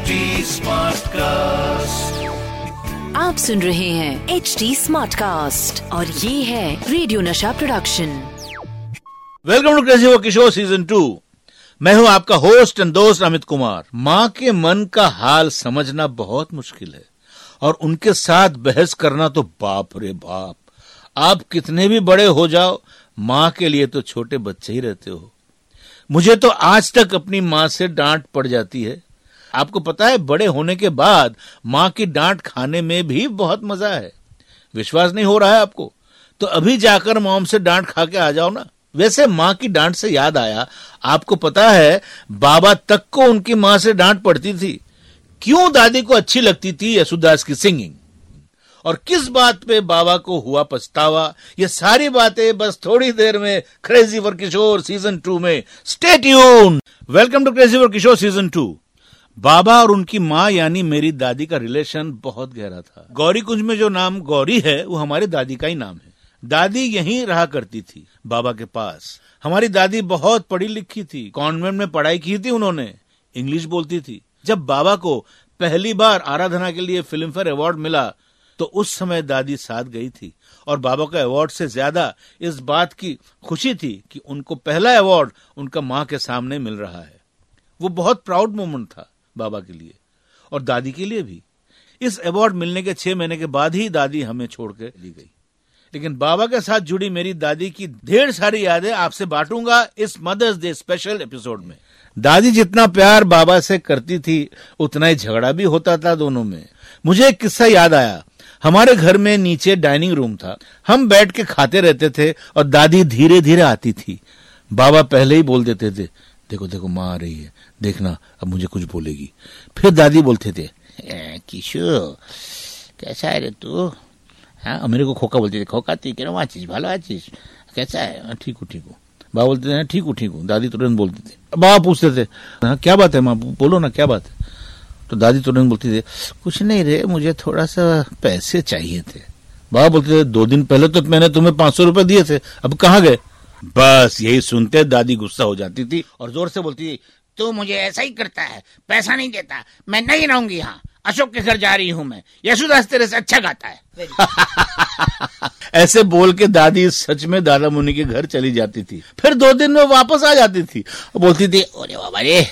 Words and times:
HD 0.00 0.12
cast 1.12 2.26
आप 3.16 3.36
सुन 3.36 3.62
रहे 3.62 3.88
हैं 3.88 4.28
एच 4.28 4.54
डी 4.58 4.74
स्मार्ट 4.74 5.14
कास्ट 5.14 5.82
और 5.92 6.06
ये 6.06 6.42
है 6.42 6.90
radio 6.90 7.20
Nasha 7.20 7.50
production 7.52 8.14
welcome 9.44 9.76
to 9.76 9.82
crazy 9.82 10.16
Kishore 10.18 10.50
season 10.52 10.84
two 10.84 11.00
मैं 11.80 11.94
हूँ 11.94 12.06
आपका 12.08 12.36
होस्ट 12.36 12.80
एंड 12.80 12.92
दोस्त 12.92 13.22
अमित 13.22 13.44
कुमार। 13.44 13.82
माँ 13.94 14.28
के 14.28 14.52
मन 14.52 14.84
का 14.94 15.06
हाल 15.08 15.50
समझना 15.50 16.06
बहुत 16.22 16.54
मुश्किल 16.54 16.94
है 16.94 17.04
और 17.62 17.78
उनके 17.82 18.12
साथ 18.12 18.56
बहस 18.60 18.94
करना 18.94 19.28
तो 19.28 19.42
बाप 19.60 19.98
रे 19.98 20.12
बाप। 20.14 20.56
आप 21.16 21.42
कितने 21.52 21.88
भी 21.88 22.00
बड़े 22.00 22.24
हो 22.24 22.48
जाओ 22.48 22.80
माँ 23.18 23.50
के 23.50 23.68
लिए 23.68 23.86
तो 23.86 24.02
छोटे 24.02 24.38
बच्चे 24.38 24.72
ही 24.72 24.80
रहते 24.80 25.10
हो। 25.10 25.32
मुझे 26.10 26.36
तो 26.36 26.48
आज 26.48 26.92
तक 26.92 27.14
अपनी 27.14 27.40
माँ 27.40 27.68
से 27.68 27.88
डांट 27.90 28.24
पड़ 28.34 28.46
जाती 28.46 28.82
है। 28.82 29.02
आपको 29.54 29.80
पता 29.80 30.06
है, 30.06 30.18
बड़े 30.18 30.46
होने 30.46 30.76
के 30.76 30.88
बाद 30.88 31.36
माँ 31.66 31.90
की 31.90 32.06
डांट 32.06 32.40
खाने 32.40 32.82
में 32.82 33.06
भी 33.06 33.28
बहुत 33.28 33.60
मज़ा 33.64 33.88
है। 33.88 34.12
विश्वास 34.74 35.12
नहीं 35.12 35.24
हो 35.24 35.38
रहा 35.38 35.54
है 35.54 35.60
आपको? 35.60 35.92
तो 36.40 36.46
अभी 36.46 36.76
जाकर 36.76 37.18
मॉम 37.18 37.44
से 37.44 37.58
डांट 37.58 37.86
खा 37.86 38.04
के 38.04 38.18
आ 38.18 38.30
जाओ 38.30 38.50
ना। 38.50 38.66
वैसे 38.94 39.26
माँ 39.26 39.54
की 39.54 39.68
डांट 39.68 39.94
से 39.94 40.08
याद 40.08 40.38
आया। 40.38 40.66
आपको 41.04 41.36
पता 41.36 41.70
है, 41.70 42.00
बाबा 42.32 42.74
तक 42.74 43.02
को 43.12 43.22
उनकी 43.22 43.54
माँ 43.54 43.78
से 43.78 43.92
डांट 43.92 44.22
पड़ती 44.22 44.54
थी। 44.54 44.80
क्यों 45.42 45.72
दादी 45.72 46.02
को 46.02 46.14
अच्छी 46.14 46.40
लगती 46.40 46.72
थी 46.72 46.96
यशुदास 46.98 47.44
की 47.44 47.54
सिंगिंग? 47.54 47.94
और 48.84 48.98
किस 49.06 49.28
बात 49.28 49.64
पे 49.64 49.80
बाबा 49.80 50.16
को 50.16 50.38
हुआ 50.40 50.62
पछतावा? 50.62 51.34
ये 51.58 51.68
सारी 51.68 52.08
बातें 52.08 52.58
बस 52.58 52.78
थोड़ी 52.86 53.12
देर 53.12 53.38
में 53.38 53.62
crazy 53.84 54.20
for 54.20 54.34
Kishore 54.34 54.80
season 54.80 55.18
two 55.18 55.38
में 55.38 55.62
stay 55.84 56.16
tune 56.18 56.80
welcome 57.10 57.44
to 57.44 57.50
crazy 57.50 57.78
for 57.78 57.90
Kishore 57.90 58.16
season 58.16 58.48
two 58.48 58.64
बाबा 59.38 59.74
और 59.82 59.90
उनकी 59.90 60.18
माँ, 60.18 60.50
यानी 60.50 60.82
मेरी 60.82 61.10
दादी 61.12 61.44
का 61.46 61.56
रिलेशन 61.56 62.10
बहुत 62.14 62.54
गहरा 62.54 62.80
था। 62.80 63.06
गौरी 63.12 63.40
कुंज 63.40 63.60
में 63.60 63.76
जो 63.78 63.88
नाम 63.88 64.18
गौरी 64.20 64.58
है, 64.60 64.84
वो 64.86 64.96
हमारी 64.96 65.26
दादी 65.26 65.56
का 65.56 65.66
ही 65.66 65.74
नाम 65.74 65.96
है। 65.96 66.12
दादी 66.42 66.80
यहीं 66.86 67.24
रहा 67.26 67.44
करती 67.46 67.80
थी, 67.82 68.06
बाबा 68.26 68.52
के 68.52 68.64
पास। 68.66 69.20
हमारी 69.44 69.68
दादी 69.68 70.02
बहुत 70.04 70.46
पढ़ी 70.46 70.66
लिखी 70.68 71.04
थी 71.04 71.28
कॉन्वेंट 71.30 71.78
में 71.78 71.90
पढ़ाई 71.90 72.18
की 72.18 72.38
थी 72.38 72.50
उन्होंने 72.50 72.94
इंग्लिश 73.34 73.64
बोलती 73.66 74.00
थी। 74.00 74.20
जब 74.44 74.64
बाबा 74.66 74.94
को 74.96 75.18
पहली 75.60 75.92
बार 75.94 76.20
आराधना 76.22 76.70
के 76.70 76.80
लिए 76.80 77.02
फ़िल्म 77.02 77.30
फेयर 77.30 77.48
अवार्ड 77.48 77.76
मिला 77.78 78.06
तो 78.58 78.64
उस 78.64 78.90
समय 78.92 79.22
दादी 79.22 79.56
साथ 79.58 79.84
गई 79.86 80.08
थी, 80.10 80.32
और 80.66 80.78
बाबा 80.78 81.04
का 81.04 81.20
अवार्ड 81.20 81.50
से 81.50 81.66
ज़्यादा 81.68 82.14
इस 82.40 82.58
बात 82.62 82.92
की 82.92 83.16
खुशी 83.44 83.74
थी 83.74 83.92
कि 84.10 84.20
उनको 84.20 84.54
पहला 84.56 84.96
अवार्ड 84.98 85.32
उनका 85.56 85.80
माँ 85.82 86.04
के 86.04 86.18
सामने 86.18 86.58
मिल 86.58 86.74
रहा 86.74 87.00
है। 87.00 87.20
वो 87.80 87.88
बहुत 87.90 88.22
प्राउड 88.24 88.54
मोमेंट 88.56 88.86
था। 88.88 89.10
बाबा 89.40 89.60
के 89.60 89.72
लिए 89.72 89.94
और 90.52 90.62
दादी 90.62 90.92
के 90.92 91.04
लिए 91.04 91.22
भी। 91.22 91.42
इस 92.00 92.18
अवार्ड 92.18 92.54
मिलने 92.54 92.82
के 92.82 92.94
छह 92.94 93.14
महीने 93.14 93.36
के 93.36 93.46
बाद 93.46 93.74
ही 93.74 93.88
दादी 93.88 94.22
हमें 94.22 94.46
छोड़ 94.46 94.72
के 94.72 94.84
ली 94.84 95.10
गई। 95.10 95.30
लेकिन 95.94 96.16
बाबा 96.16 96.46
के 96.46 96.60
साथ 96.60 96.80
जुड़ी 96.80 97.10
मेरी 97.10 97.34
दादी 97.34 97.70
की 97.70 97.86
ढेर 97.86 98.30
सारी 98.32 98.64
यादें 98.66 98.92
आपसे 98.92 99.24
बांटूँगा 99.26 99.86
इस 99.98 100.14
मदर्स 100.20 100.56
डे 100.56 100.74
स्पेशल 100.74 101.20
एपिसोड 101.22 101.64
में। 101.64 101.76
दादी 102.18 102.50
जितना 102.50 102.86
प्यार 102.86 103.24
बाबा 103.24 103.60
से 103.60 103.78
करती 103.78 104.18
थी 104.18 104.48
उतना 104.80 105.06
ही 105.06 105.16
झगड़ा 105.16 105.52
भी 105.52 105.64
होता 105.64 105.96
था 105.96 106.14
दोनों 106.14 106.44
में। 106.44 106.68
मुझे 107.06 107.28
एक 107.28 107.40
किस्सा 107.40 107.66
याद 107.66 107.94
आया। 107.94 108.24
हमारे 108.62 108.94
घर 108.96 109.16
में 109.16 109.36
नीचे 109.38 109.76
डाइनिंग 109.76 110.12
रूम 110.12 110.36
था। 110.36 110.56
हम 110.86 111.08
बैठ 111.08 111.32
के 111.32 111.44
खाते 111.44 111.80
रहते 111.80 112.10
थे 112.10 112.34
और 112.56 112.64
दादी 112.64 113.04
धीरे 113.04 113.40
धीरे 113.40 113.62
आती 113.62 113.92
थी। 113.92 114.20
बाबा 114.70 115.02
पहले 115.02 115.36
ही 115.36 115.42
बोल 115.42 115.64
देते 115.64 115.90
थे 115.90 116.08
देखो 116.50 116.66
देखो 116.66 116.88
माँ 116.88 117.12
आ 117.12 117.16
रही 117.16 117.34
है। 117.34 117.52
देखना 117.82 118.16
अब 118.42 118.48
मुझे 118.48 118.66
कुछ 118.66 118.82
बोलेगी। 118.92 119.30
फिर 119.76 119.90
दादी 119.90 120.22
बोलते 120.22 120.52
थे 120.52 120.62
"ए, 121.04 121.40
किशोर 121.48 122.16
कैसा 123.00 123.28
है 123.28 123.38
रे 123.40 123.50
तू? 123.62 123.86
हाँ 124.64 124.88
मेरे 124.88 125.04
को 125.04 125.14
खोका 125.14 125.38
बोलते 125.38 125.60
थे 125.60 125.64
खोका 125.64 125.94
थी 125.96 126.12
क्या 126.12 126.30
आचिस 126.40 126.64
भालो 126.68 126.88
आचिस 126.88 127.22
कैसा 127.74 128.00
है? 128.00 128.26
"हाँ, 128.26 128.34
ठीक 128.42 128.56
हूँ 128.58 128.68
ठीक 128.72 128.84
हूँ। 128.84 128.94
बाबा 129.34 129.46
बोलते 129.46 129.68
थे 129.68 129.72
"हाँ, 129.74 129.84
ठीक 129.84 130.04
हूँ 130.04 130.14
ठीक 130.14 130.30
हूँ। 130.30 130.46
दादी 130.46 130.68
तुरंत 130.68 130.96
बोलते 130.96 131.22
थे। 131.30 131.36
बाबा 131.58 131.78
पूछते 131.84 132.10
थे 132.16 132.26
हाँ 132.66 132.76
क्या 132.76 132.96
बात 132.96 133.14
है 133.14 133.20
माँ? 133.20 133.34
बोलो 133.36 133.78
ना 133.78 133.88
क्या 133.88 134.06
बात 134.06 134.26
है? 134.26 134.48
तो 135.10 135.16
दादी 135.16 135.40
तुरंत 135.40 135.68
बोलती 135.68 135.88
थी 135.92 136.02
कुछ 136.44 136.62
नहीं 136.62 136.84
रे 136.84 137.02
मुझे 137.04 137.32
थोड़ा 137.46 137.66
सा 137.66 138.04
पैसे 138.22 138.62
चाहिए 138.62 139.00
थे। 139.14 139.20
बाबा 139.72 139.88
बोलते 139.88 140.10
थे 140.10 140.24
दो 140.24 140.46
दिन 140.46 140.64
पहले 140.64 140.88
तो 140.88 141.02
मैंने 141.02 141.28
तुम्हें 141.28 141.56
पाँच 141.56 141.74
सौ 141.74 141.84
रुपए 141.84 142.04
दिए 142.04 142.22
थे 142.24 142.40
अब 142.64 142.74
कहाँ 142.74 143.00
गए? 143.02 143.18
बस, 143.64 144.16
यही 144.20 144.40
सुनते 144.40 144.84
दादी 144.84 145.16
गुस्सा 145.16 145.44
हो 145.44 145.56
जाती 145.56 145.84
थी 145.84 146.04
और 146.20 146.30
ज़ोर 146.32 146.48
से 146.48 146.60
बोलती 146.60 146.86
थी, 146.86 147.00
तू 147.38 147.50
मुझे 147.52 147.74
ऐसा 147.74 148.02
ही 148.02 148.10
करता 148.10 148.42
है, 148.42 148.62
पैसा 148.88 149.16
नहीं 149.16 149.30
देता, 149.30 149.64
मैं 149.88 150.00
नहीं 150.02 150.26
रहूँगी 150.28 150.56
यहाँ, 150.56 150.80
अशोक 151.06 151.32
के 151.34 151.40
घर 151.40 151.56
जा 151.56 151.74
रही 151.74 151.90
हूँ 151.90 152.04
मैं, 152.04 152.22
यशुदास 152.44 152.86
तेरे 152.86 153.06
से 153.06 153.16
अच्छा 153.16 153.38
गाता 153.40 153.68
है। 153.68 154.08
ऐसे 155.74 156.02
बोल 156.02 156.32
के 156.32 156.46
दादी 156.46 156.88
सच 156.90 157.24
में 157.24 157.42
दादा 157.44 157.68
मुनि 157.70 157.94
के 157.94 158.04
घर 158.04 158.26
चली 158.26 158.50
जाती 158.52 158.82
थी, 158.82 159.02
फिर 159.20 159.34
दो 159.34 159.52
दिन 159.52 159.70
में 159.70 159.84
वापस 159.86 160.24
आ 160.24 160.34
जाती 160.34 160.62
थी, 160.64 160.84
बोलती 161.16 161.48
थी 161.48 161.62
अरे 161.62 161.96
बाबा 161.96 162.20
रे, 162.20 162.46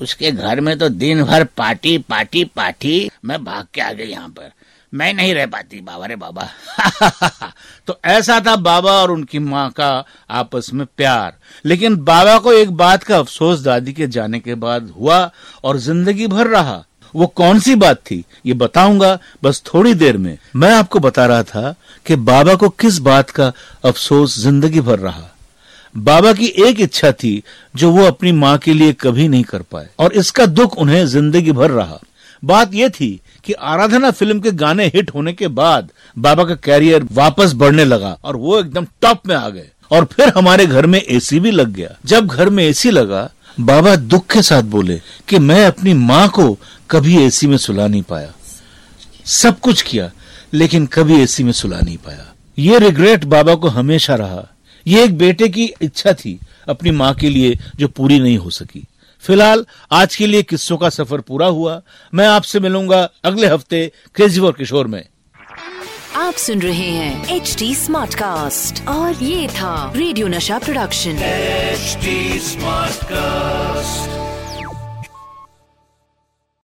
उसके 0.00 0.30
घर 0.32 0.60
में 0.60 0.78
तो 0.78 0.88
दिन 0.88 1.22
भर 1.24 1.44
पार्टी 1.56 1.96
पार्टी 2.00 2.44
पार्टी, 2.46 3.10
मैं 3.24 3.44
भाग 3.44 3.66
के 3.74 3.80
आ 3.80 3.92
गई 3.92 4.08
यहाँ 4.08 4.28
पर 4.28 4.52
मैं 4.94 5.14
नहीं 5.14 5.34
रह 5.34 5.46
पाती, 5.46 5.80
बाबा, 5.80 6.06
रे 6.06 6.16
बाबा। 6.16 6.48
तो 7.86 7.98
ऐसा 8.04 8.40
था 8.40 8.56
बाबा 8.56 8.92
और 8.92 9.10
उनकी 9.10 9.38
माँ 9.38 9.70
का 9.70 10.04
आपस 10.30 10.70
में 10.74 10.86
प्यार। 10.96 11.32
लेकिन 11.64 11.96
बाबा 11.96 12.38
को 12.38 12.52
एक 12.52 12.70
बात 12.70 13.02
का 13.02 13.18
अफसोस 13.18 13.60
दादी 13.60 13.92
के 13.92 14.06
जाने 14.06 14.40
के 14.40 14.54
बाद 14.54 14.92
हुआ 15.00 15.30
और 15.64 15.78
ज़िंदगी 15.78 16.26
भर 16.26 16.46
रहा। 16.46 16.84
वो 17.14 17.26
कौन 17.26 17.60
सी 17.60 17.74
बात 17.74 17.96
थी, 17.96 18.24
ये 18.46 18.54
बताऊँगा, 18.54 19.18
बस 19.42 19.62
थोड़ी 19.74 19.94
देर 19.94 20.16
में। 20.16 20.38
मैं 20.56 20.74
आपको 20.74 20.98
बता 20.98 21.26
रहा 21.26 21.42
था 21.42 21.74
कि 22.06 22.16
बाबा 22.16 22.54
को 22.54 22.68
किस 22.68 22.98
बात 22.98 23.30
का 23.30 23.52
अफसोस 23.84 24.38
ज़िंदगी 24.38 24.80
भर 24.80 24.98
रहा। 24.98 25.24
बाबा 25.96 26.32
की 26.32 26.46
एक 26.46 26.80
इच्छा 26.80 27.12
थी 27.12 27.42
जो 27.76 27.90
वो 27.90 28.04
अपनी 28.04 28.32
माँ 28.32 28.58
के 28.58 28.74
लिए 28.74 28.92
कभी 28.92 29.28
नहीं 29.28 29.44
कर 29.44 29.62
पाए। 29.62 29.88
और 29.98 30.12
इसका 30.12 30.46
दुख 30.46 30.78
उन्हें 30.78 31.06
ज़िंदगी 31.06 31.52
भर 31.52 31.70
रहा। 31.70 31.98
बात 32.44 32.74
यह 32.74 32.88
थी 32.88 33.20
कि 33.44 33.52
आराधना 33.52 34.10
फ़िल्म 34.10 34.40
के 34.40 34.50
गाने 34.50 34.86
हिट 34.86 35.10
होने 35.14 35.32
के 35.32 35.48
बाद 35.48 35.90
बाबा 36.18 36.44
का 36.44 36.54
कैरियर 36.54 37.06
वापस 37.12 37.52
बढ़ने 37.52 37.84
लगा 37.84 38.18
और 38.24 38.36
वो 38.36 38.60
एकदम 38.60 38.86
टॉप 39.00 39.26
में 39.26 39.36
आ 39.36 39.48
गए। 39.48 39.68
और 39.90 40.04
फिर 40.04 40.28
हमारे 40.28 40.66
घर 40.66 40.86
में 40.86 41.02
एसी 41.02 41.40
भी 41.40 41.50
लग 41.50 41.68
गया। 41.68 41.96
जब 42.06 42.26
घर 42.26 42.50
में 42.50 42.64
एसी 42.64 42.90
लगा, 42.90 43.30
बाबा 43.60 43.96
दुख 43.96 44.26
के 44.26 44.42
साथ 44.42 44.62
बोले 44.62 45.00
कि 45.28 45.38
मैं 45.38 45.66
अपनी 45.66 45.94
माँ 45.94 46.28
को 46.28 46.58
कभी 46.90 47.22
एसी 47.22 47.46
में 47.46 47.56
सुला 47.56 47.86
नहीं 47.86 48.02
पाया। 48.02 48.32
सब 49.24 49.60
कुछ 49.60 49.82
किया, 49.82 50.10
लेकिन 50.54 50.86
कभी 50.86 51.22
एसी 51.22 51.44
में 51.44 51.52
सुला 51.52 51.80
नहीं 51.80 51.96
पाया। 51.96 52.32
ये 52.58 52.78
रिग्रेट 52.78 53.24
बाबा 53.24 53.54
को 53.54 53.68
हमेशा 53.68 54.14
रहा। 54.14 54.48
ये 54.86 55.04
एक 55.04 55.18
बेटे 55.18 55.48
की 55.48 55.72
इच्छा 55.82 56.12
थी 56.12 56.38
अपनी 56.68 56.90
माँ 56.90 57.14
के 57.14 57.30
लिए 57.30 57.58
जो 57.76 57.88
पूरी 57.88 58.20
नहीं 58.20 58.38
हो 58.38 58.50
सकी। 58.50 58.84
फ़िलहाल 59.20 59.66
आज 59.92 60.16
के 60.16 60.26
लिए 60.26 60.42
किस्सों 60.42 60.76
का 60.76 60.88
सफ़र 60.88 61.20
पूरा 61.20 61.46
हुआ। 61.46 61.80
मैं 62.14 62.26
आपसे 62.28 62.60
मिलूँगा 62.60 63.08
अगले 63.24 63.46
हफ़्ते 63.46 63.92
क्रेजी 64.14 64.40
फॉर 64.40 64.52
किशोर 64.52 64.86
में। 64.86 65.04
आप 66.16 66.34
सुन 66.34 66.62
रहे 66.62 66.90
हैं 66.90 67.36
एच 67.36 67.56
डी 67.58 67.74
स्मार्ट 67.74 68.14
कास्ट 68.14 68.88
और 68.88 69.14
ये 69.14 69.48
था 69.48 69.92
radio 69.96 70.28
Nasha 70.28 70.58
production. 70.58 71.10
H 71.10 71.98
smart 72.42 72.90
Smartcast. 72.90 74.09